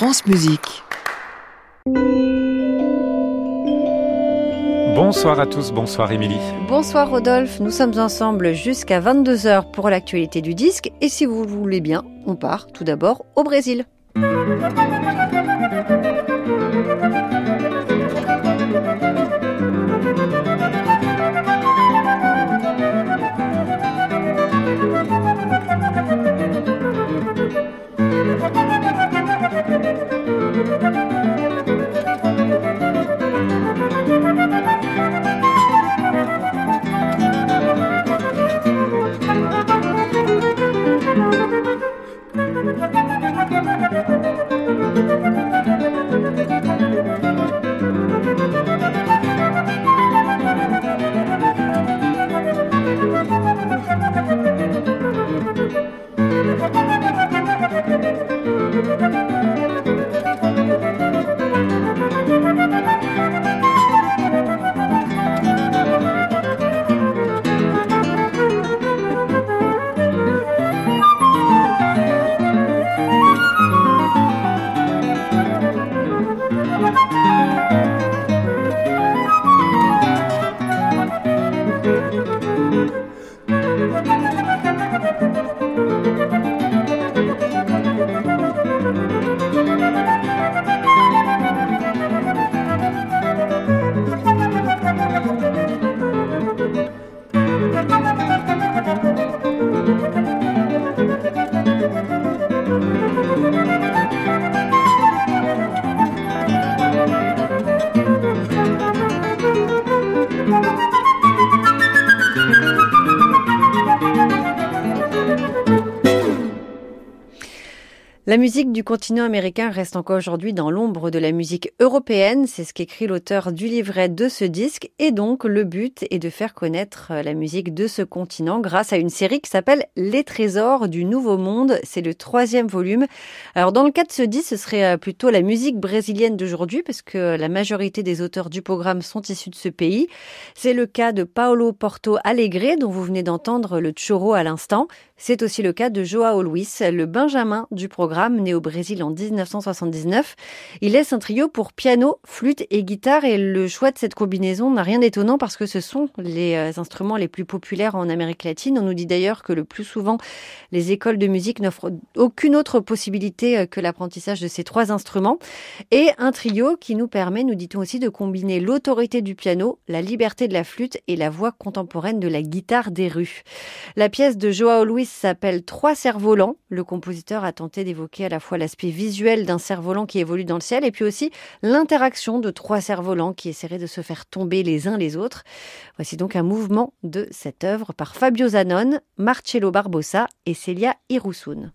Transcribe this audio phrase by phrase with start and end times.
[0.00, 0.82] France Musique.
[4.94, 6.40] Bonsoir à tous, bonsoir Émilie.
[6.66, 11.50] Bonsoir Rodolphe, nous sommes ensemble jusqu'à 22h pour l'actualité du disque et si vous le
[11.50, 13.84] voulez bien, on part tout d'abord au Brésil.
[118.30, 122.62] La musique du continent américain reste encore aujourd'hui dans l'ombre de la musique européenne, c'est
[122.62, 126.54] ce qu'écrit l'auteur du livret de ce disque, et donc le but est de faire
[126.54, 131.04] connaître la musique de ce continent grâce à une série qui s'appelle Les Trésors du
[131.04, 133.06] Nouveau Monde, c'est le troisième volume.
[133.56, 136.84] Alors dans le cas de ce disque, ce serait euh, plutôt la musique brésilienne d'aujourd'hui,
[136.84, 140.06] parce que la majorité des auteurs du programme sont issus de ce pays.
[140.54, 144.86] C'est le cas de Paulo Porto Alegre, dont vous venez d'entendre le choro à l'instant.
[145.22, 149.10] C'est aussi le cas de Joao Luis, le Benjamin du programme, né au Brésil en
[149.10, 150.34] 1979.
[150.80, 154.70] Il laisse un trio pour piano, flûte et guitare et le choix de cette combinaison
[154.70, 158.44] n'a rien d'étonnant parce que ce sont les euh, instruments les plus populaires en Amérique
[158.44, 158.78] latine.
[158.78, 160.16] On nous dit d'ailleurs que le plus souvent,
[160.72, 165.38] les écoles de musique n'offrent aucune autre possibilité euh, que l'apprentissage de ces trois instruments.
[165.90, 170.00] Et un trio qui nous permet, nous dit-on aussi, de combiner l'autorité du piano, la
[170.00, 173.42] liberté de la flûte et la voix contemporaine de la guitare des rues.
[173.96, 176.56] La pièce de Joao Luis s'appelle Trois cerfs-volants.
[176.68, 180.54] Le compositeur a tenté d'évoquer à la fois l'aspect visuel d'un cerf-volant qui évolue dans
[180.54, 181.30] le ciel et puis aussi
[181.62, 185.42] l'interaction de trois cerfs-volants qui essaieraient de se faire tomber les uns les autres.
[185.96, 191.72] Voici donc un mouvement de cette œuvre par Fabio Zanon, Marcello Barbosa et Celia Irusun.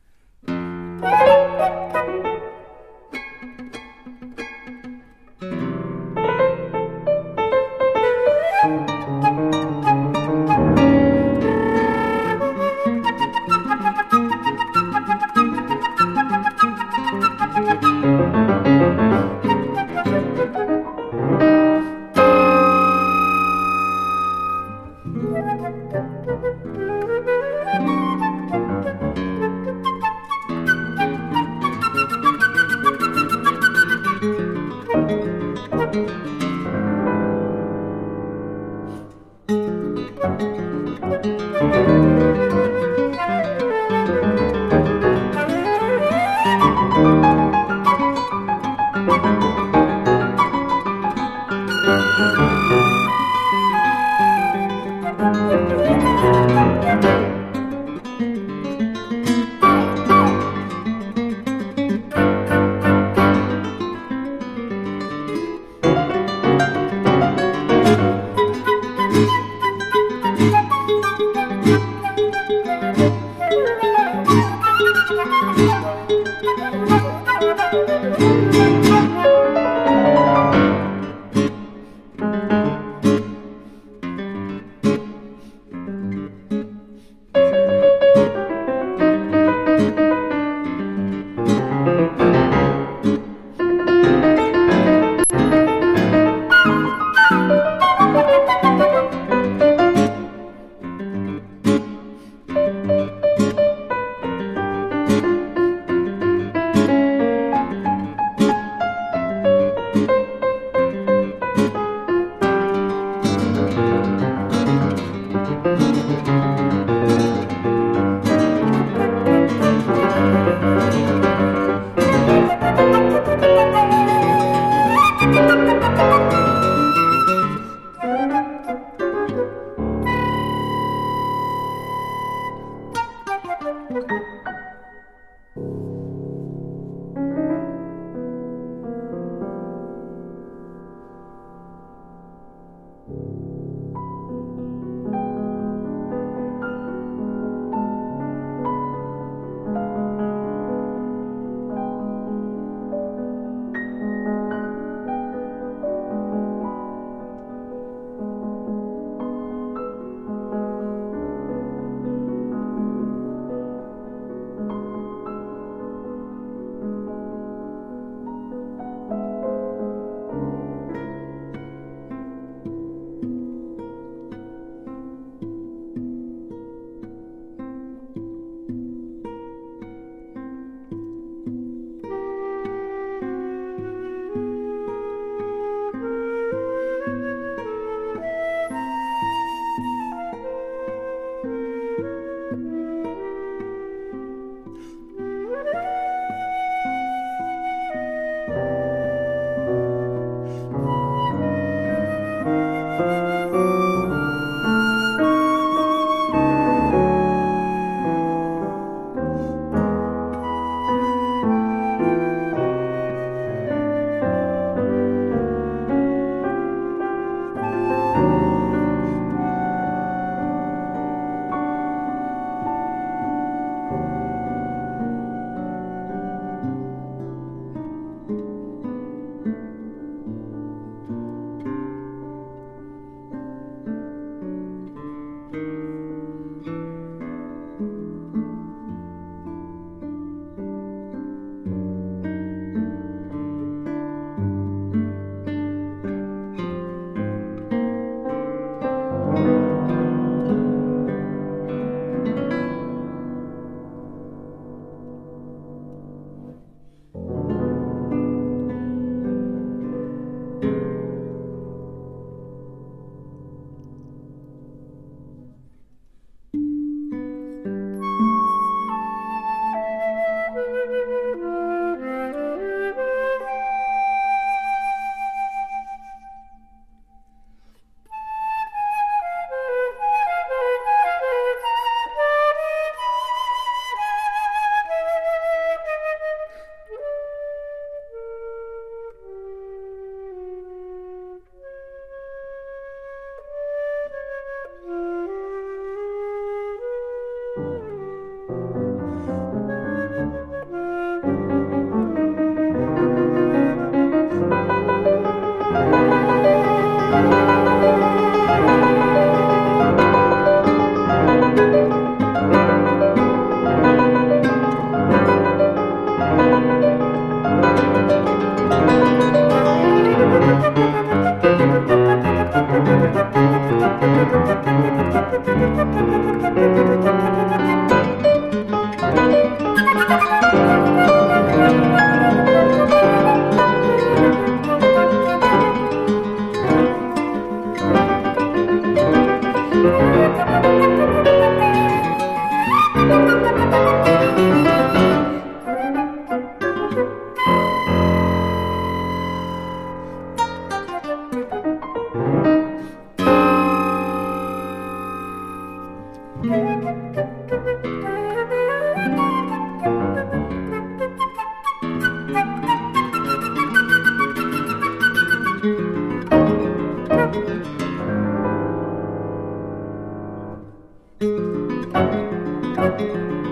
[372.85, 373.44] Trois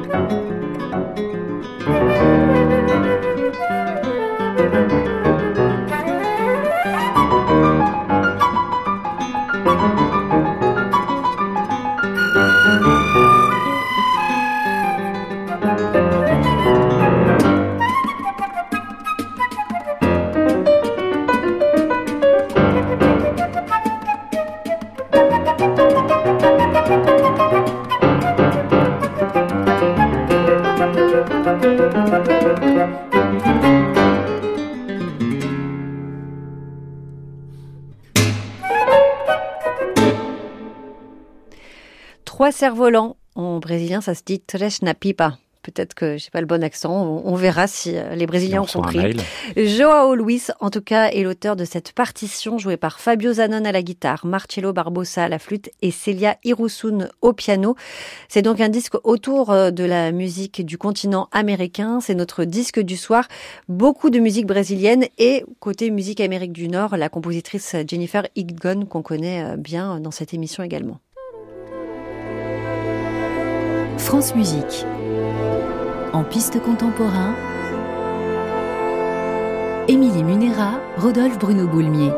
[42.53, 43.17] cerfs-volants.
[43.35, 45.37] En brésilien, ça se dit tres na pipa.
[45.63, 46.91] Peut-être que j'ai pas le bon accent.
[47.23, 49.15] On, verra si euh, les Brésiliens ont compris.
[49.55, 53.71] Joao Luis, en tout cas, est l'auteur de cette partition jouée par Fabio Zanon à
[53.71, 57.77] la guitare, Marcello Barbosa à la flûte et Celia Hirusun au piano.
[58.27, 62.01] C'est donc un disque autour euh, de la musique du continent américain.
[62.01, 63.29] C'est notre disque du soir.
[63.69, 69.01] Beaucoup de musique brésilienne et côté musique Amérique du Nord, la compositrice Jennifer Higdon qu'on
[69.01, 70.99] connaît euh, bien dans cette émission également.
[74.03, 74.85] France Musique.
[76.11, 77.33] En piste contemporain,
[79.87, 82.11] Émilie Munera, Rodolphe Bruno Boulmier.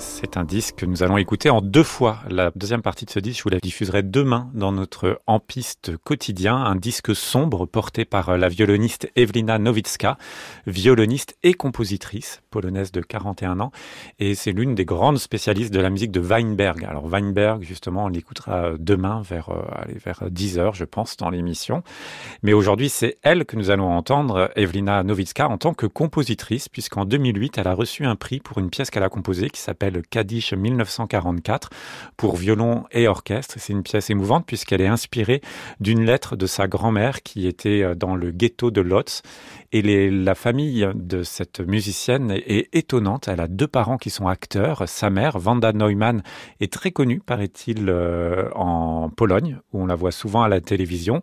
[0.00, 2.20] C'est un disque que nous allons écouter en deux fois.
[2.30, 5.94] La deuxième partie de ce disque, je vous la diffuserai demain dans notre En Piste
[5.98, 10.16] quotidien, un disque sombre porté par la violoniste Evelina Nowicka,
[10.66, 13.72] violoniste et compositrice polonaise de 41 ans.
[14.18, 16.82] Et c'est l'une des grandes spécialistes de la musique de Weinberg.
[16.84, 19.62] Alors Weinberg, justement, on l'écoutera demain vers, euh,
[20.02, 21.82] vers 10 heures, je pense, dans l'émission.
[22.42, 27.04] Mais aujourd'hui, c'est elle que nous allons entendre, Evelina Nowicka, en tant que compositrice, puisqu'en
[27.04, 30.02] 2008, elle a reçu un prix pour une pièce qu'elle a composée qui s'appelle le
[30.02, 31.70] Kaddish 1944
[32.16, 33.56] pour violon et orchestre.
[33.58, 35.40] C'est une pièce émouvante puisqu'elle est inspirée
[35.80, 39.22] d'une lettre de sa grand-mère qui était euh, dans le ghetto de Lotz.
[39.72, 43.28] Et la famille de cette musicienne est étonnante.
[43.28, 44.88] Elle a deux parents qui sont acteurs.
[44.88, 46.22] Sa mère, Wanda Neumann,
[46.58, 51.22] est très connue, paraît-il, euh, en Pologne, où on la voit souvent à la télévision.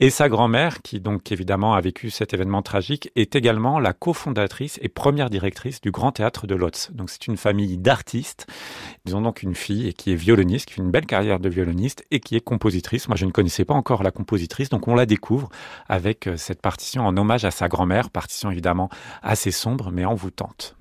[0.00, 4.80] Et sa grand-mère, qui donc évidemment a vécu cet événement tragique, est également la cofondatrice
[4.82, 6.90] et première directrice du Grand Théâtre de Lotz.
[6.92, 8.03] Donc c'est une famille d'artistes
[9.06, 12.04] ils ont donc une fille qui est violoniste, qui fait une belle carrière de violoniste
[12.10, 13.08] et qui est compositrice.
[13.08, 15.48] Moi, je ne connaissais pas encore la compositrice, donc on la découvre
[15.88, 18.88] avec euh, cette partition en hommage à sa grand-mère, partition évidemment
[19.22, 20.76] assez sombre mais envoûtante.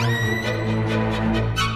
[0.00, 1.67] Thank you.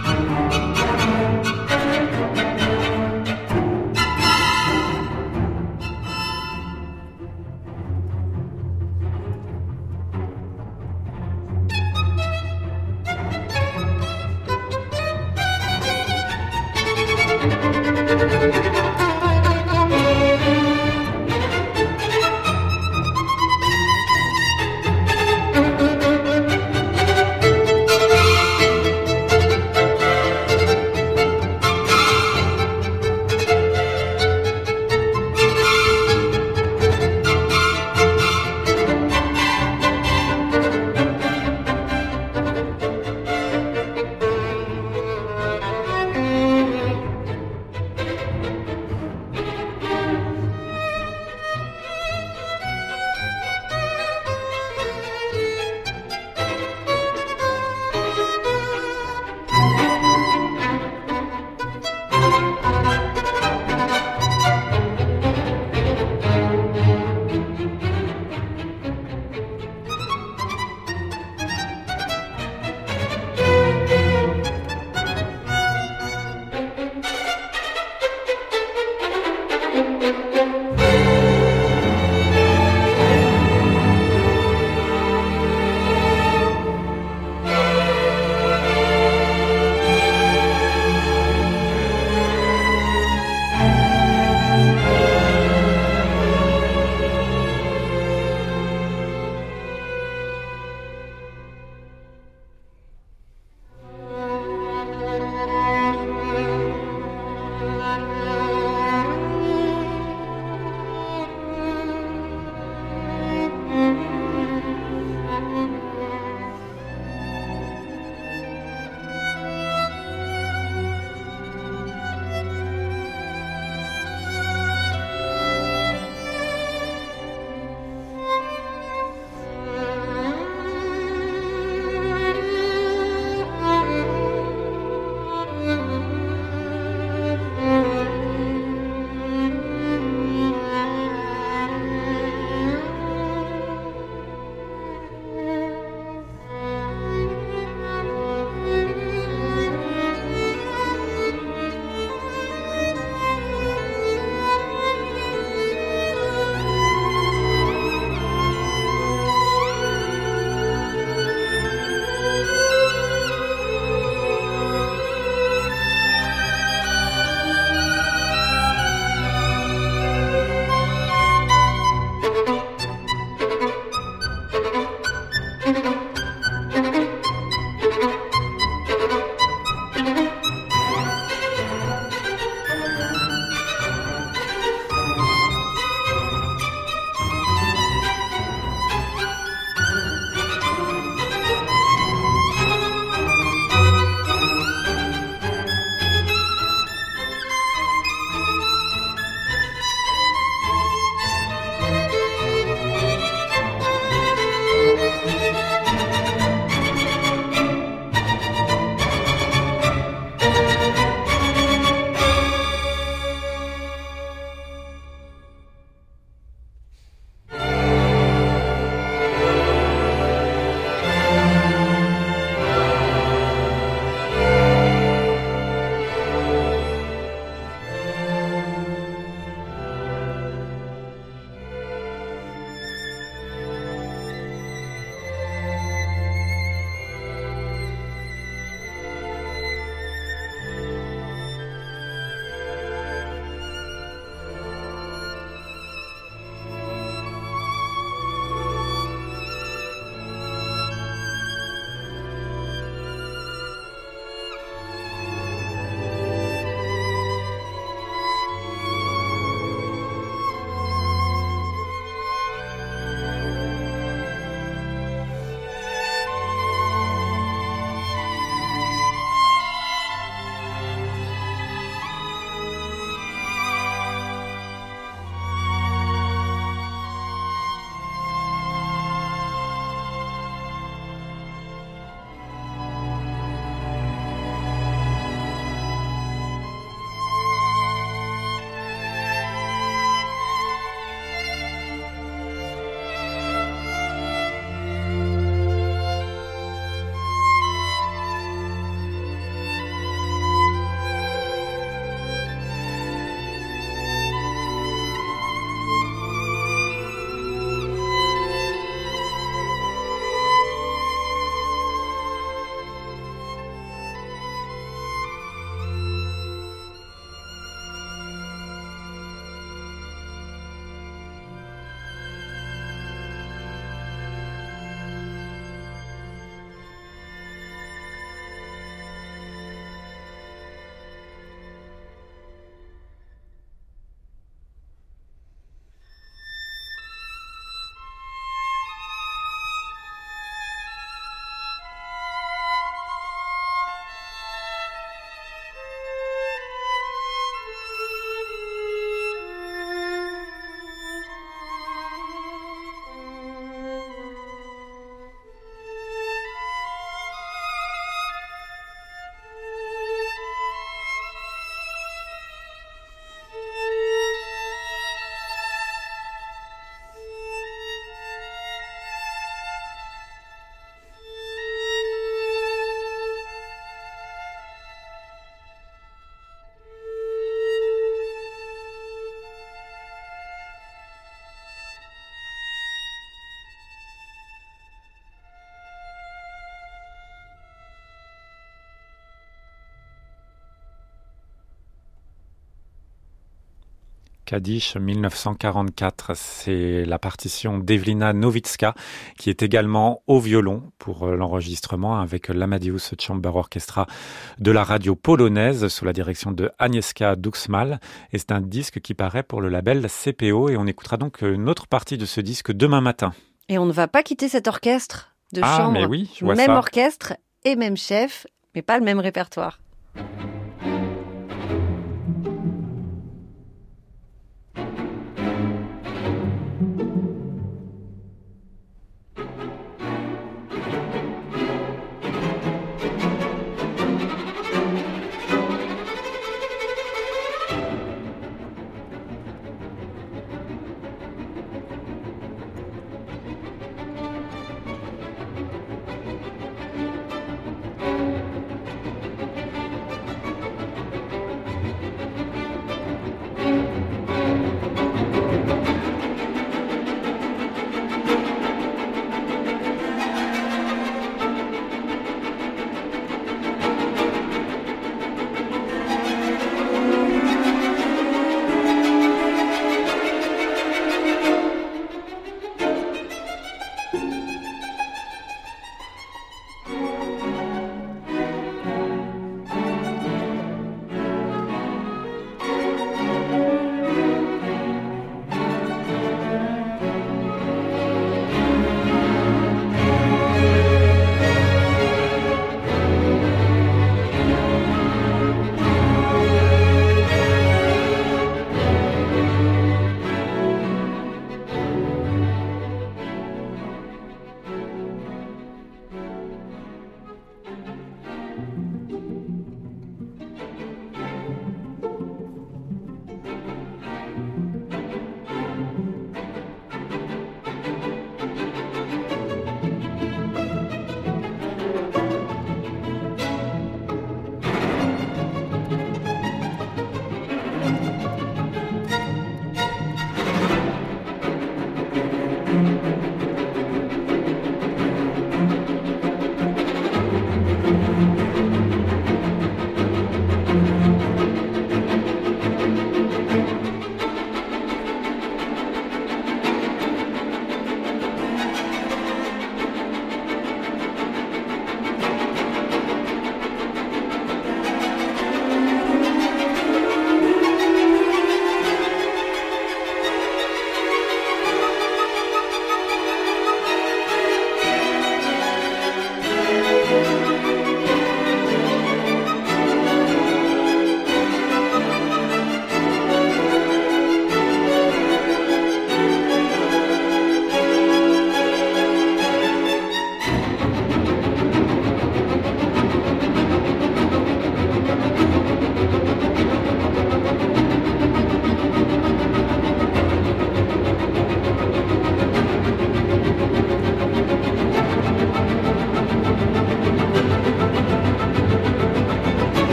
[394.53, 396.35] Kadish 1944.
[396.35, 398.93] C'est la partition d'Evelina Novitska
[399.35, 404.05] qui est également au violon pour euh, l'enregistrement avec l'Amadeus Chamber Orchestra
[404.59, 407.99] de la radio polonaise sous la direction de Agnieszka Duxmal.
[408.31, 411.67] Et c'est un disque qui paraît pour le label CPO et on écoutera donc une
[411.67, 413.33] autre partie de ce disque demain matin.
[413.69, 415.93] Et on ne va pas quitter cet orchestre de ah, chambre.
[415.93, 416.77] Mais oui, je vois même ça.
[416.77, 417.33] orchestre
[417.65, 419.79] et même chef, mais pas le même répertoire.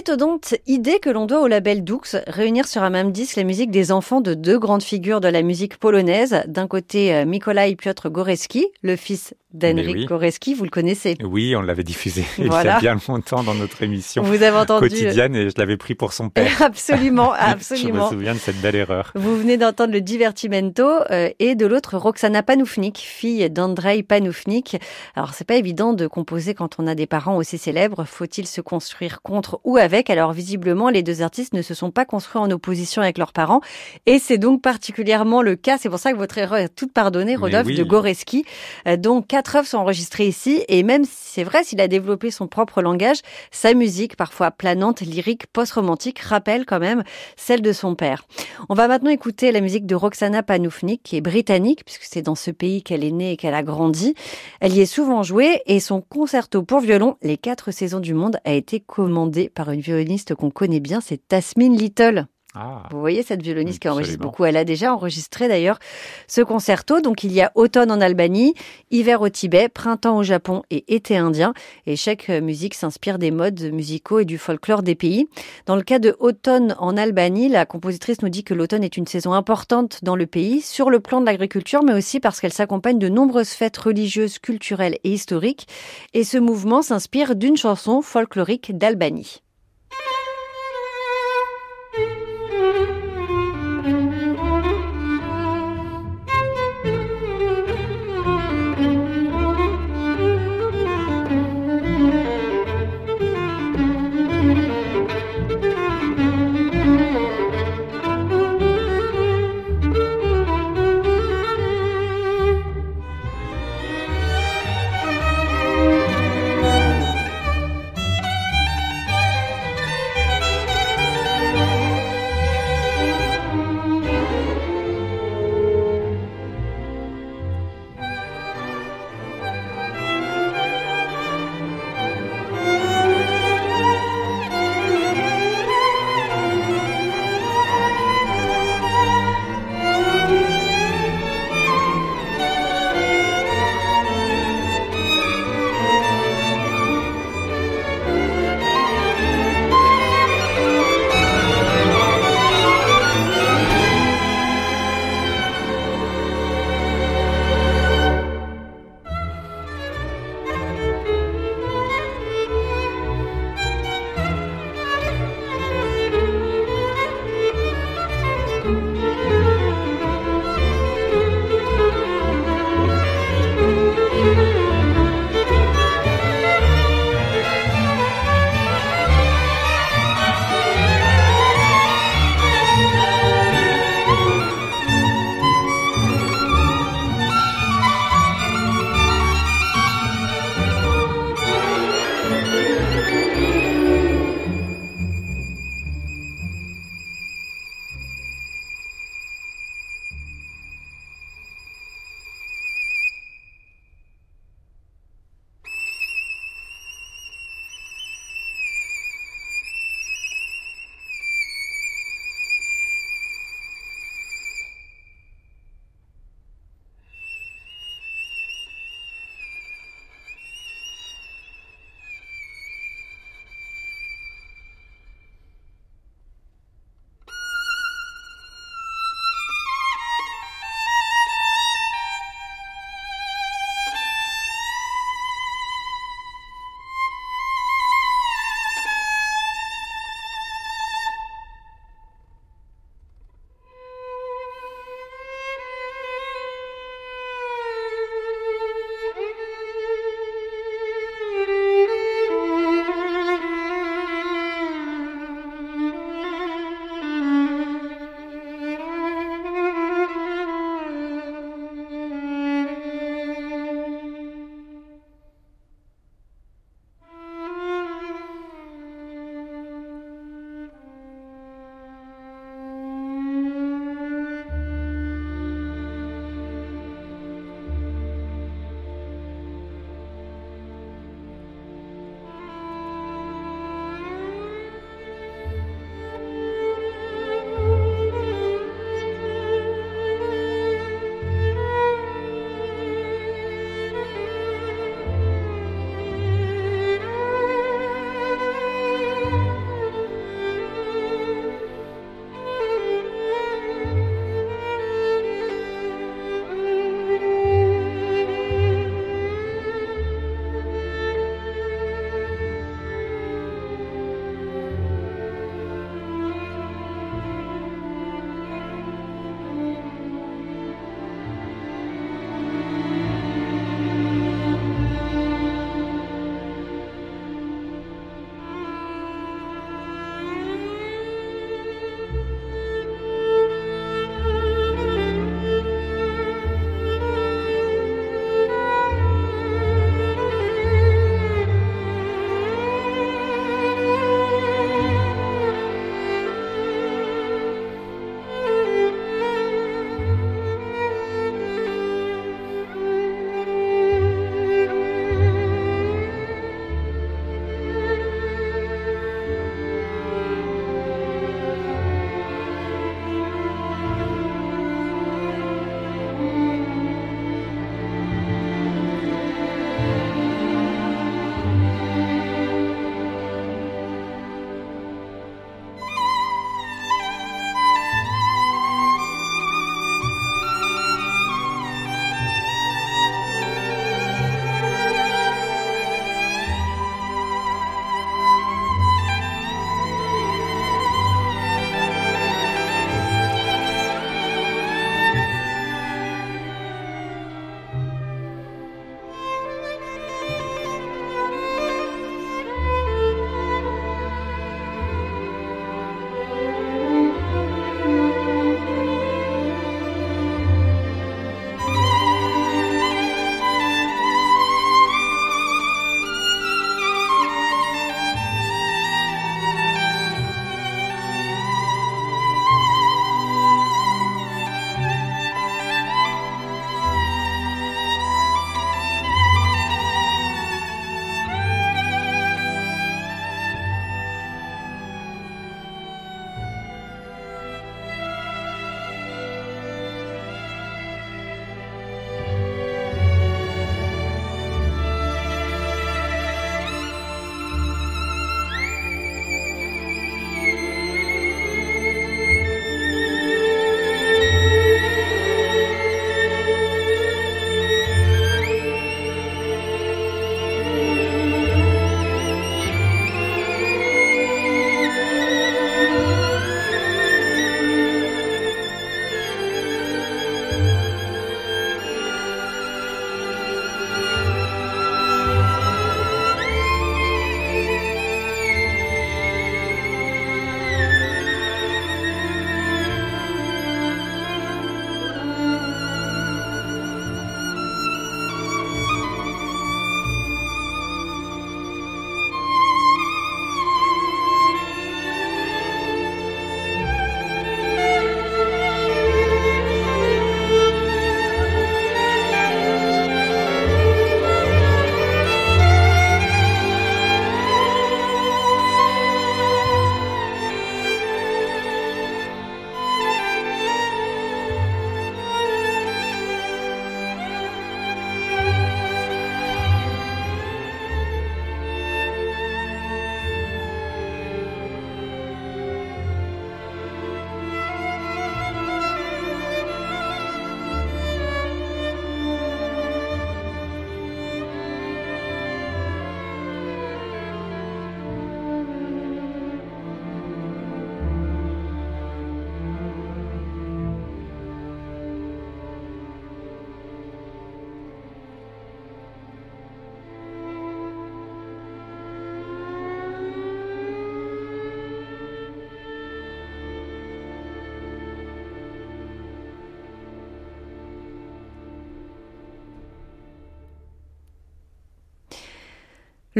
[0.00, 3.44] Une étonnante idée que l'on doit au label Dux, réunir sur un même disque la
[3.44, 6.42] musique des enfants de deux grandes figures de la musique polonaise.
[6.46, 10.04] D'un côté, euh, Mikołaj Piotr Gorecki, le fils d'Henrik oui.
[10.06, 11.16] Gorecki, vous le connaissez.
[11.22, 12.62] Oui, on l'avait diffusé Voilà.
[12.80, 14.88] il y a bien longtemps dans notre émission Vous avez entendu.
[14.88, 16.50] quotidienne et je l'avais pris pour son père.
[16.62, 18.08] Absolument, Je me absolument.
[18.08, 19.12] souviens de cette belle erreur.
[19.14, 24.76] Vous venez d'entendre le Divertimento euh, et de l'autre Roxana Panoufnik, fille d'Andrei Panoufnik.
[25.16, 28.04] Alors c'est pas évident de composer quand on a des parents aussi célèbres.
[28.04, 30.10] Faut-il se construire contre ou avec?
[30.10, 33.60] Alors visiblement les deux artistes ne se sont pas construits en opposition avec leurs parents
[34.06, 35.76] et c'est donc particulièrement le cas.
[35.78, 37.76] C'est pour ça que votre erreur est toute pardonnée, Rodolphe oui.
[37.76, 38.44] de Goreski.
[38.86, 42.30] Euh, donc quatre œuvres sont enregistrées ici et même si c'est vrai s'il a développé
[42.30, 47.04] son propre langage, sa musique parfois planante, lyrique, post-romantique rappelle quand même
[47.38, 48.24] celle de son père.
[48.68, 52.34] On va maintenant écouter la musique de Roxana Panoufnik, qui est britannique, puisque c'est dans
[52.34, 54.14] ce pays qu'elle est née et qu'elle a grandi.
[54.60, 58.36] Elle y est souvent jouée et son concerto pour violon, Les quatre saisons du monde,
[58.44, 62.26] a été commandé par une violoniste qu'on connaît bien, c'est Tasmin Little.
[62.54, 62.82] Ah.
[62.90, 64.44] Vous voyez cette violoniste qui enregistre beaucoup.
[64.44, 65.78] Elle a déjà enregistré d'ailleurs
[66.26, 67.00] ce concerto.
[67.00, 68.54] Donc il y a automne en Albanie,
[68.90, 71.54] hiver au Tibet, printemps au Japon et été indien.
[71.86, 75.28] Et chaque euh, musique s'inspire des modes musicaux et du folklore des pays.
[75.66, 79.06] Dans le cas de automne en Albanie, la compositrice nous dit que l'automne est une
[79.06, 82.98] saison importante dans le pays, sur le plan de l'agriculture, mais aussi parce qu'elle s'accompagne
[82.98, 85.68] de nombreuses fêtes religieuses, culturelles et historiques.
[86.14, 89.40] Et ce mouvement s'inspire d'une chanson folklorique d'Albanie.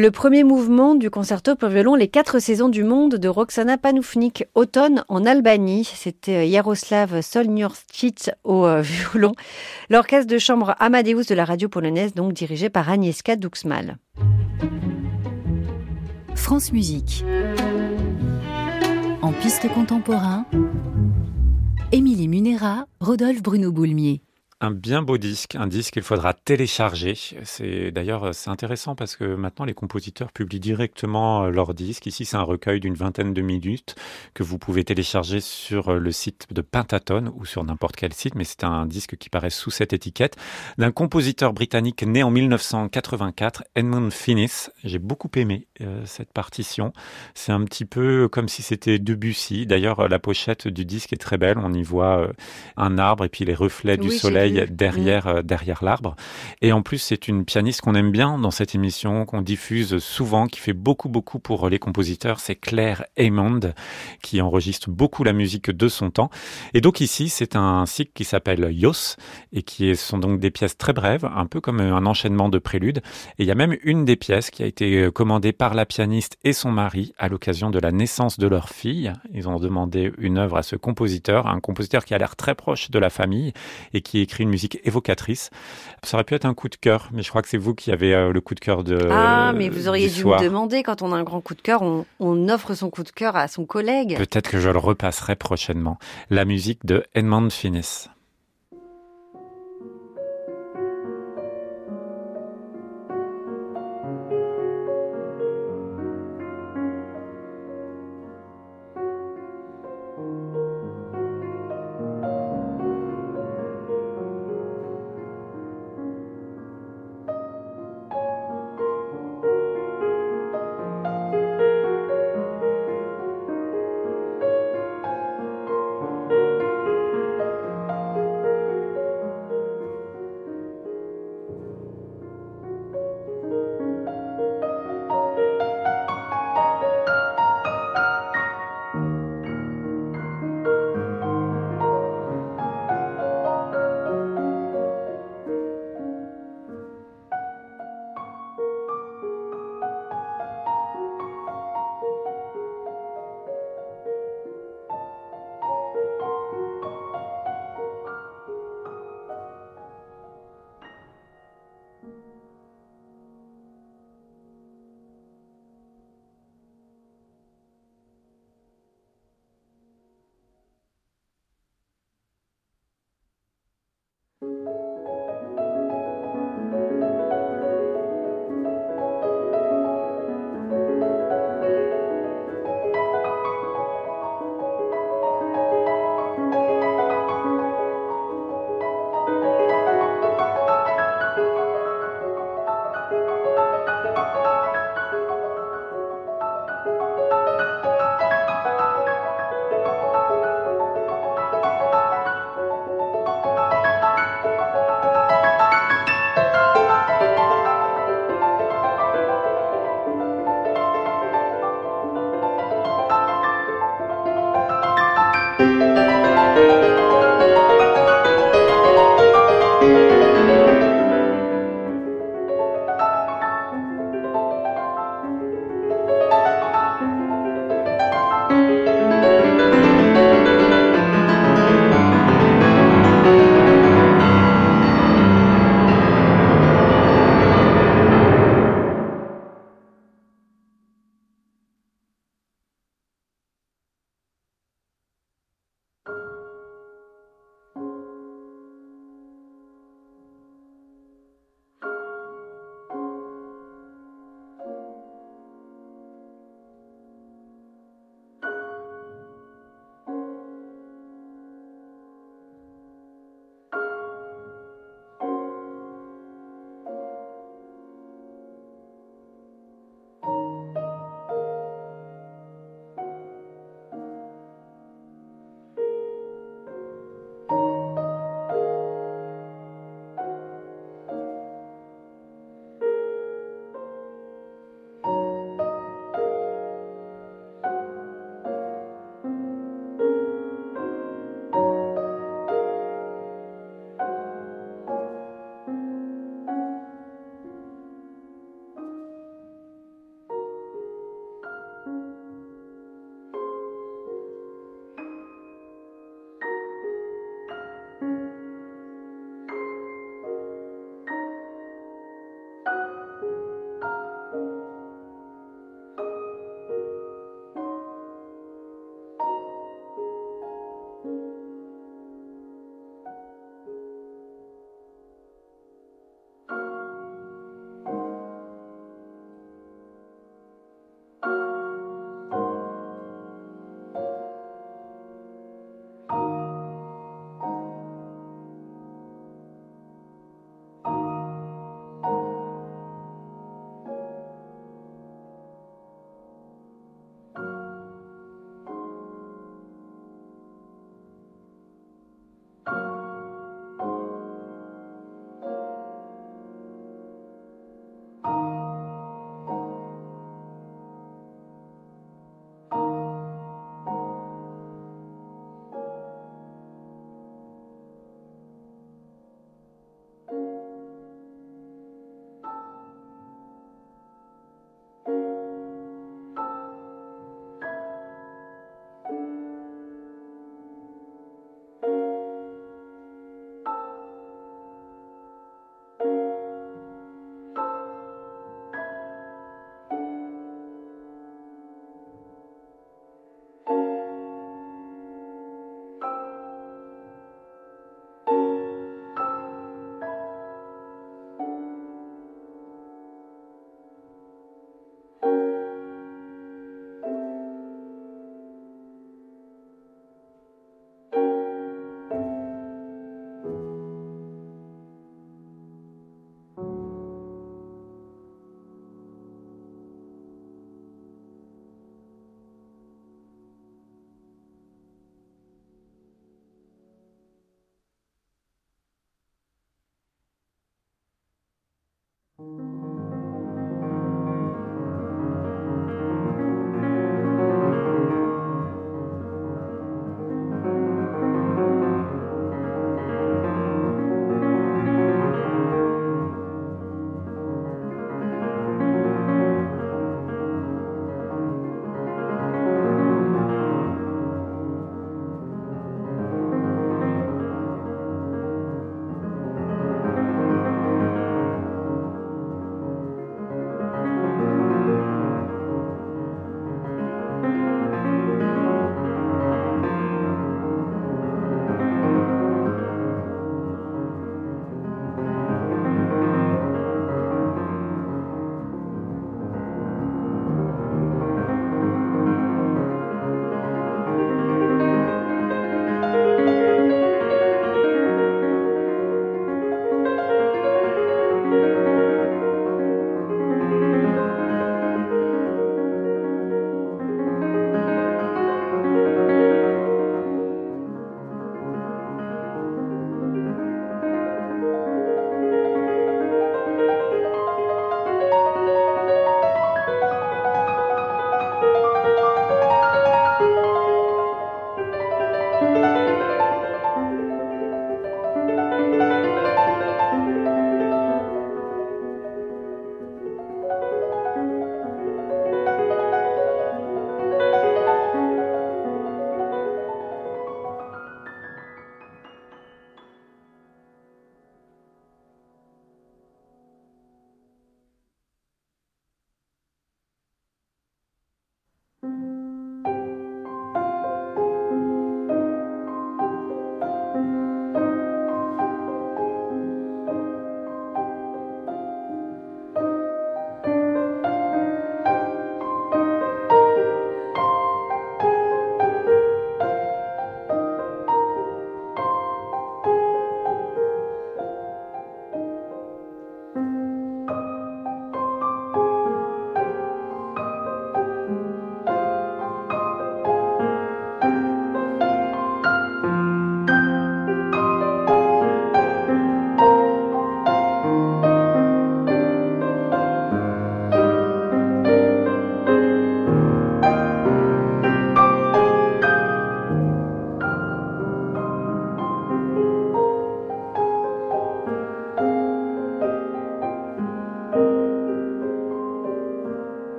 [0.00, 4.46] Le premier mouvement du concerto pour violon Les quatre saisons du monde de Roxana Panoufnik,
[4.54, 5.84] automne en Albanie.
[5.84, 8.80] C'était Jaroslav Solnjurcic au euh,
[9.12, 9.32] violon.
[9.90, 13.98] L'orchestre de chambre Amadeus de la radio polonaise, donc dirigé par Agnieszka Duxmal.
[16.34, 17.22] France Musique.
[19.20, 20.46] En piste contemporain,
[21.92, 24.22] Émilie Munera, Rodolphe Bruno Boulmier
[24.62, 27.14] un bien beau disque, un disque qu'il faudra télécharger.
[27.44, 32.04] C'est d'ailleurs c'est intéressant parce que maintenant les compositeurs publient directement euh, leur disque.
[32.06, 33.94] Ici, c'est un recueil d'une vingtaine de minutes
[34.34, 38.34] que vous pouvez télécharger sur euh, le site de Pentatone ou sur n'importe quel site,
[38.34, 40.36] mais c'est un disque qui paraît sous cette étiquette
[40.76, 44.68] d'un compositeur britannique né en 1984, Edmund Finnis.
[44.84, 46.92] J'ai beaucoup aimé euh, cette partition.
[47.34, 49.64] C'est un petit peu comme si c'était Debussy.
[49.64, 51.56] D'ailleurs, la pochette du disque est très belle.
[51.56, 52.30] On y voit
[52.76, 55.36] un arbre et puis les reflets du soleil derrière, mm.
[55.36, 56.16] euh, derrière l'arbre.
[56.62, 60.46] Et en plus, c'est une pianiste qu'on aime bien dans cette émission, qu'on diffuse souvent,
[60.46, 62.40] qui fait beaucoup, beaucoup pour les compositeurs.
[62.40, 63.60] C'est Claire Haymond,
[64.22, 66.30] qui enregistre beaucoup la musique de son temps.
[66.74, 69.16] Et donc ici, c'est un cycle qui s'appelle Yos,
[69.52, 72.98] et qui sont donc des pièces très brèves, un peu comme un enchaînement de préludes.
[73.38, 75.86] Et il y a même une des pièces qui a été euh, commandée par la
[75.86, 79.12] pianiste et son mari à l'occasion de la naissance de leur fille.
[79.32, 82.90] Ils ont demandé une œuvre à ce compositeur, un compositeur qui a l'air très proche
[82.90, 83.52] de la famille
[83.92, 85.50] et qui écrit une musique évocatrice.
[86.02, 87.92] Ça aurait pu être un coup de cœur, mais je crois que c'est vous qui
[87.92, 88.98] avez euh, le coup de cœur de.
[89.10, 91.82] Ah, mais vous auriez dû me demander, quand on a un grand coup de cœur,
[91.82, 94.16] on, on offre son coup de cœur à son collègue.
[94.16, 95.98] Peut-être que je le repasserai prochainement.
[96.30, 98.08] La musique de Edmond Finnis.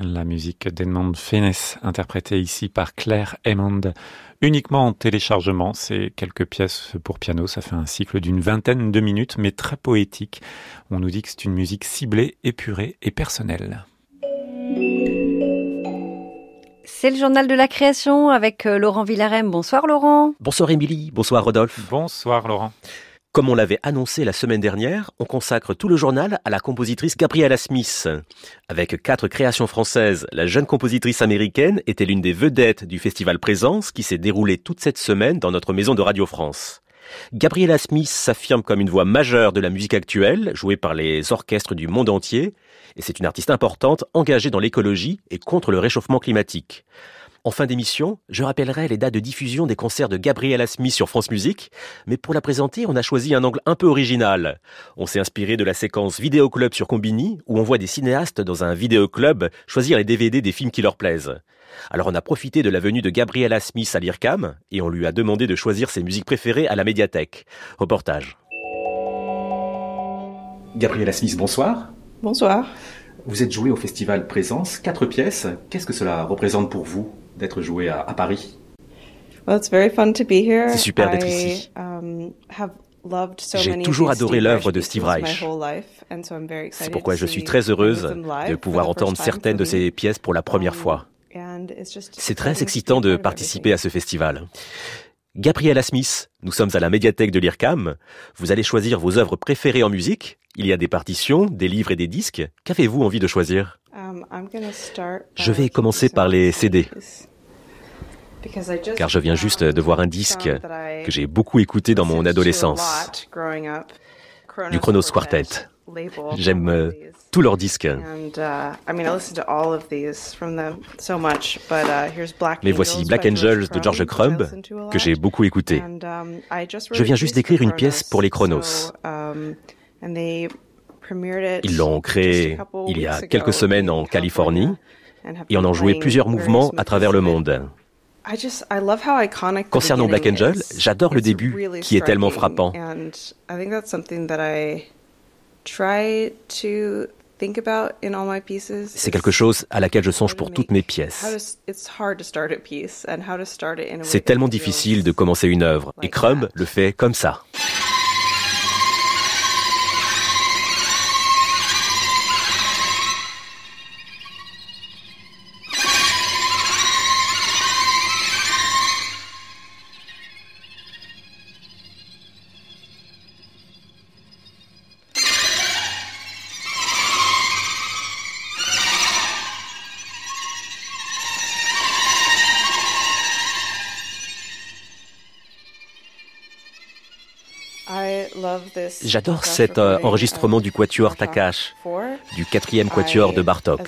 [0.00, 3.80] La musique d'Edmond Fennes, interprétée ici par Claire Hammond,
[4.40, 5.74] uniquement en téléchargement.
[5.74, 7.48] C'est quelques pièces pour piano.
[7.48, 10.40] Ça fait un cycle d'une vingtaine de minutes, mais très poétique.
[10.92, 13.84] On nous dit que c'est une musique ciblée, épurée et personnelle.
[16.84, 19.50] C'est le journal de la création avec euh, Laurent Villarem.
[19.50, 20.34] Bonsoir Laurent.
[20.40, 21.80] Bonsoir Émilie, bonsoir Rodolphe.
[21.90, 22.72] Bonsoir Laurent.
[23.38, 27.16] Comme on l'avait annoncé la semaine dernière, on consacre tout le journal à la compositrice
[27.16, 28.08] Gabriella Smith.
[28.66, 33.92] Avec quatre créations françaises, la jeune compositrice américaine était l'une des vedettes du festival Présence
[33.92, 36.82] qui s'est déroulé toute cette semaine dans notre maison de Radio France.
[37.32, 41.76] Gabriella Smith s'affirme comme une voix majeure de la musique actuelle, jouée par les orchestres
[41.76, 42.54] du monde entier,
[42.96, 46.84] et c'est une artiste importante engagée dans l'écologie et contre le réchauffement climatique.
[47.48, 51.08] En fin d'émission, je rappellerai les dates de diffusion des concerts de Gabriella Smith sur
[51.08, 51.70] France Musique,
[52.06, 54.60] mais pour la présenter, on a choisi un angle un peu original.
[54.98, 58.42] On s'est inspiré de la séquence Vidéo Club sur Combini, où on voit des cinéastes
[58.42, 61.40] dans un vidéoclub choisir les DVD des films qui leur plaisent.
[61.90, 65.06] Alors on a profité de la venue de Gabriella Smith à l'IRCAM, et on lui
[65.06, 67.46] a demandé de choisir ses musiques préférées à la médiathèque.
[67.78, 68.36] Reportage.
[70.76, 71.94] Gabriella Smith, bonsoir.
[72.22, 72.68] Bonsoir.
[73.24, 75.46] Vous êtes jouée au festival Présence, quatre pièces.
[75.70, 77.10] Qu'est-ce que cela représente pour vous?
[77.38, 78.58] D'être joué à, à Paris.
[79.46, 81.70] C'est super d'être ici.
[81.76, 82.32] Um,
[83.54, 85.44] J'ai toujours adoré l'œuvre de Steve Reich.
[86.72, 88.02] C'est pourquoi je suis très heureuse
[88.48, 91.06] de pouvoir entendre certaines de ses pièces pour la première um, fois.
[92.12, 94.48] C'est très excitant de participer à ce festival.
[95.36, 97.94] Gabriella Smith, nous sommes à la médiathèque de l'IRCAM.
[98.36, 100.38] Vous allez choisir vos œuvres préférées en musique.
[100.56, 102.42] Il y a des partitions, des livres et des disques.
[102.64, 103.78] Qu'avez-vous envie de choisir?
[105.34, 106.88] Je vais commencer par les CD
[108.96, 110.48] car je viens juste de voir un disque
[111.04, 113.26] que j'ai beaucoup écouté dans mon adolescence,
[114.70, 115.42] du Chronos Quartet.
[116.36, 116.90] J'aime euh,
[117.30, 117.88] tous leurs disques.
[122.62, 124.46] Mais voici Black Angels de George Crumb,
[124.90, 125.82] que j'ai beaucoup écouté.
[125.82, 126.40] Um,
[126.92, 128.92] je viens juste d'écrire une pièce pour les Chronos.
[131.64, 134.70] Ils l'ont créé il y a quelques semaines en Californie
[135.48, 137.68] et en ont joué plusieurs mouvements à travers le monde.
[139.70, 142.72] Concernant Black Angel, j'adore le début qui est tellement frappant.
[148.86, 151.24] C'est quelque chose à laquelle je songe pour toutes mes pièces.
[154.02, 157.42] C'est tellement difficile de commencer une œuvre, et Crumb le fait comme ça.
[189.04, 191.74] J'adore cet euh, enregistrement du quatuor Takash,
[192.36, 193.80] du quatrième quatuor de Bartok.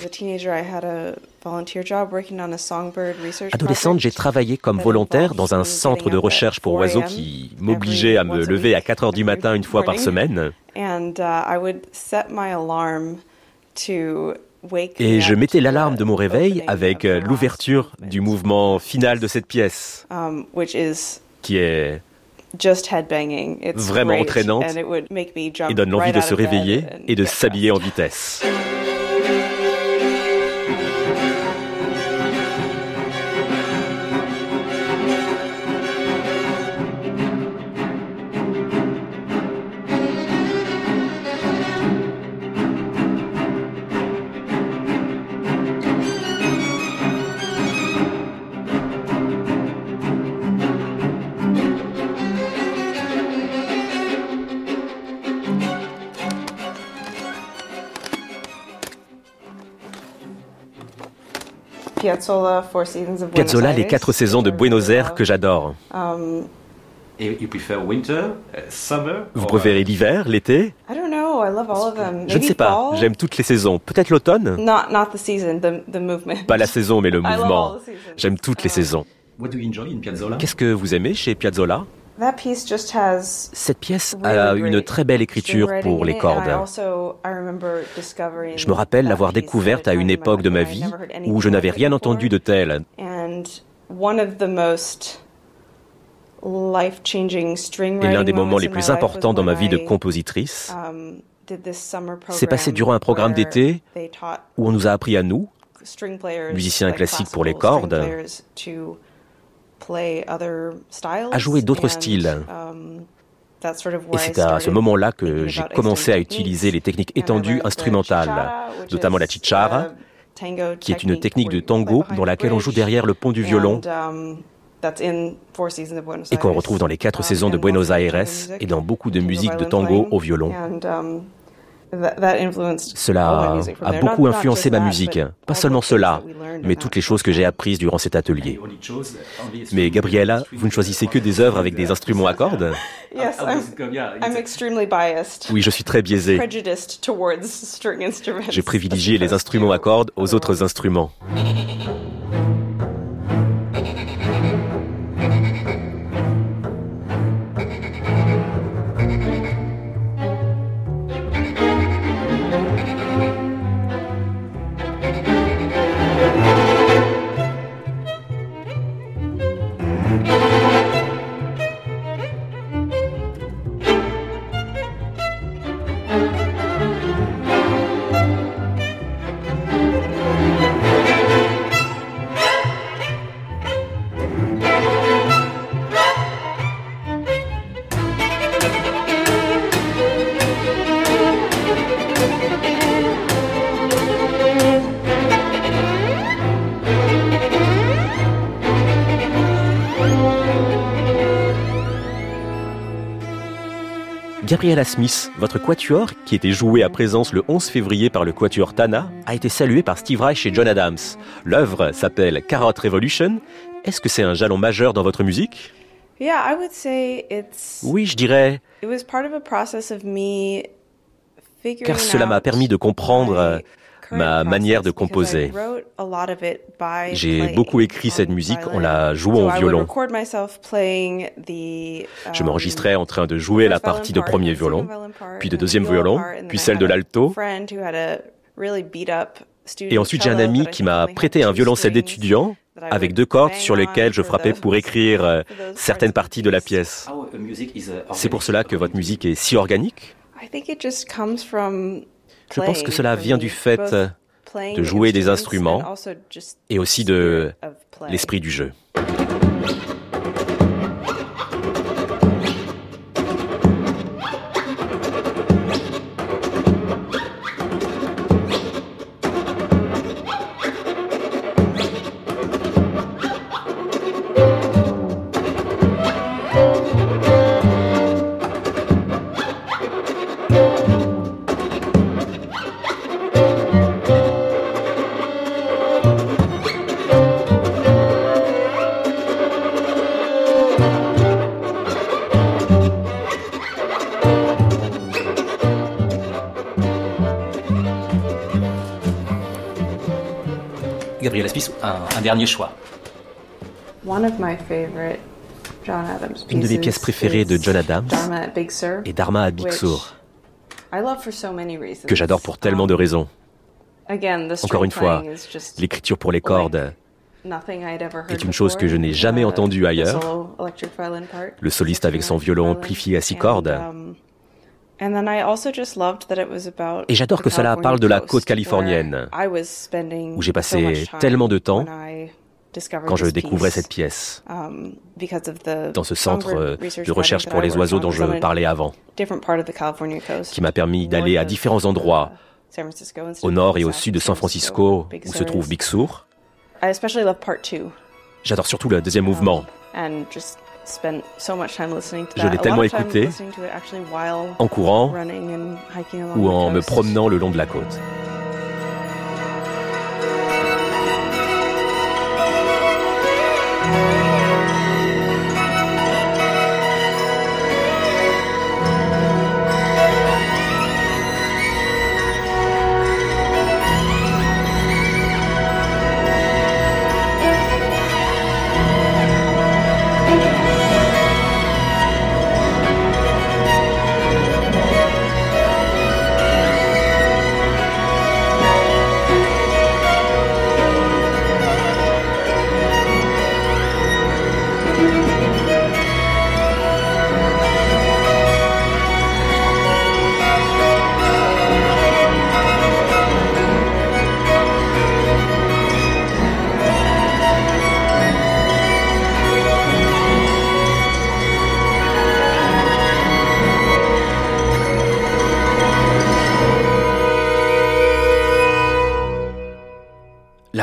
[3.51, 8.23] Adolescente, j'ai travaillé comme volontaire dans un centre de recherche pour oiseaux qui m'obligeait à
[8.23, 10.51] me lever à 4 heures du matin une fois par semaine.
[14.99, 19.47] Et je mettais l'alarme de mon réveil avec euh, l'ouverture du mouvement final de cette
[19.47, 20.45] pièce, um,
[21.41, 22.01] qui est
[23.75, 24.65] vraiment entraînante.
[25.69, 28.43] et donne l'envie de se réveiller et de s'habiller en vitesse.
[63.33, 65.75] Piazzolla, les quatre saisons de Buenos Aires que j'adore.
[65.93, 66.43] Um,
[67.85, 68.21] winter,
[68.53, 70.73] uh, summer, Vous préférez l'hiver, l'été?
[70.89, 73.79] Je ne sais pas, j'aime toutes les saisons.
[73.79, 74.57] Peut-être l'automne?
[76.47, 77.75] Pas la saison, mais le mouvement.
[78.17, 79.05] J'aime toutes les um, saisons.
[80.39, 81.85] Qu'est-ce que vous aimez chez Piazzolla?
[83.53, 86.49] Cette pièce a une très belle écriture pour les cordes.
[88.55, 90.85] Je me rappelle l'avoir découverte à une époque de ma vie
[91.25, 92.83] où je n'avais rien entendu de tel.
[92.93, 93.03] Et
[98.13, 100.73] l'un des moments les plus importants dans ma vie de compositrice
[102.29, 103.81] s'est passé durant un programme d'été
[104.57, 105.49] où on nous a appris à nous,
[106.53, 108.05] musiciens classiques pour les cordes,
[111.31, 112.43] à jouer d'autres styles.
[112.49, 113.01] Um,
[113.63, 118.51] Et c'est à ce moment-là que j'ai commencé à utiliser les techniques étendues instrumentales,
[118.91, 119.89] notamment la chichara,
[120.79, 123.81] qui est une technique de tango dans laquelle on joue derrière le pont du violon
[123.85, 124.37] um,
[126.31, 128.25] et qu'on retrouve dans les quatre um, saisons de Buenos Aires
[128.59, 130.51] et dans beaucoup de musique de tango au violon.
[132.77, 135.19] Cela a beaucoup influencé ma musique.
[135.45, 136.21] Pas seulement cela,
[136.63, 138.59] mais toutes les choses que j'ai apprises durant cet atelier.
[139.71, 142.73] Mais Gabriella, vous ne choisissez que des œuvres avec des instruments à cordes
[145.51, 146.39] Oui, je suis très biaisé.
[148.49, 151.11] J'ai privilégié les instruments à cordes aux autres instruments.
[204.51, 208.73] Gabriella Smith, votre quatuor, qui était joué à présence le 11 février par le quatuor
[208.73, 210.97] Tana, a été salué par Steve Reich et John Adams.
[211.45, 213.39] L'œuvre s'appelle Carrot Revolution.
[213.85, 215.71] Est-ce que c'est un jalon majeur dans votre musique?
[217.83, 218.59] Oui, je dirais.
[221.85, 223.61] Car cela m'a permis de comprendre
[224.11, 225.51] ma manière de composer.
[227.13, 229.85] J'ai beaucoup écrit cette musique en la jouant au violon.
[232.33, 234.87] Je m'enregistrais en train de jouer la partie de premier violon,
[235.39, 237.33] puis de deuxième violon, puis celle de l'alto.
[239.79, 243.75] Et ensuite, j'ai un ami qui m'a prêté un violoncelle d'étudiant avec deux cordes sur
[243.75, 245.41] lesquelles je frappais pour écrire euh,
[245.75, 247.07] certaines parties de la pièce.
[248.13, 250.15] C'est pour cela que votre musique est si organique?
[252.53, 253.95] Je pense que cela vient du fait
[254.55, 255.95] de jouer des instruments
[256.69, 257.53] et aussi de
[258.09, 258.71] l'esprit du jeu.
[302.17, 302.71] Un, dernier choix.
[306.49, 308.07] Une de mes pièces préférées de John Adams
[309.05, 310.15] est Dharma à Big Sur,
[312.07, 313.27] que j'adore pour tellement de um, raisons.
[314.63, 315.23] Encore une fois,
[315.77, 316.93] l'écriture pour les cordes
[318.29, 320.49] est une chose que je n'ai jamais entendue ailleurs.
[321.59, 323.79] Le soliste avec son violon amplifié à six cordes.
[325.01, 325.27] Um,
[327.07, 329.27] et j'adore que cela parle de la côte californienne,
[330.35, 331.85] où j'ai passé tellement de temps
[333.05, 334.93] quand je découvrais cette pièce, um,
[335.93, 341.07] dans ce centre de recherche pour les oiseaux dont je parlais avant, qui m'a permis
[341.07, 342.31] d'aller à différents endroits,
[343.41, 346.27] au nord et au sud de San Francisco, où se trouve Big Sur.
[348.43, 349.65] J'adore surtout le deuxième mouvement.
[352.35, 353.29] Je l'ai tellement écouté.
[354.59, 355.13] en courant
[356.35, 357.99] ou en me promenant le long de la côte.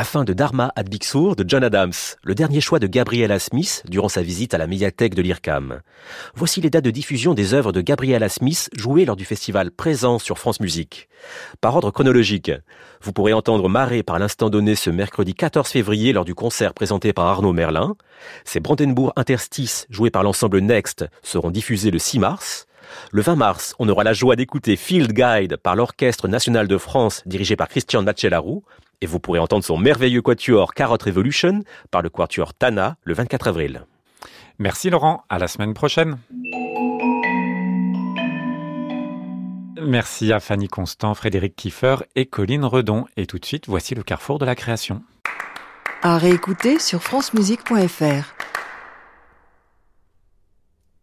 [0.09, 1.93] Fin de Dharma at Big Sur de John Adams,
[2.23, 5.81] le dernier choix de Gabriella Smith durant sa visite à la médiathèque de l'IRCAM.
[6.33, 10.17] Voici les dates de diffusion des œuvres de Gabriella Smith jouées lors du festival Présent
[10.17, 11.09] sur France Musique.
[11.61, 12.51] Par ordre chronologique,
[13.03, 17.13] vous pourrez entendre Marée par l'instant donné ce mercredi 14 février lors du concert présenté
[17.13, 17.95] par Arnaud Merlin.
[18.45, 22.65] Ces Brandenburg Interstices joués par l'ensemble Next seront diffusés le 6 mars.
[23.11, 27.21] Le 20 mars, on aura la joie d'écouter Field Guide par l'Orchestre National de France
[27.27, 28.63] dirigé par Christian Nachelarou
[29.01, 33.47] et vous pourrez entendre son merveilleux quatuor Carrot Revolution par le quatuor Tana le 24
[33.47, 33.85] avril.
[34.57, 36.17] Merci Laurent, à la semaine prochaine.
[39.81, 43.05] Merci à Fanny Constant, Frédéric Kiefer et Colline Redon.
[43.15, 45.01] Et tout de suite, voici le carrefour de la création.
[46.01, 48.58] À réécouter sur francemusique.fr.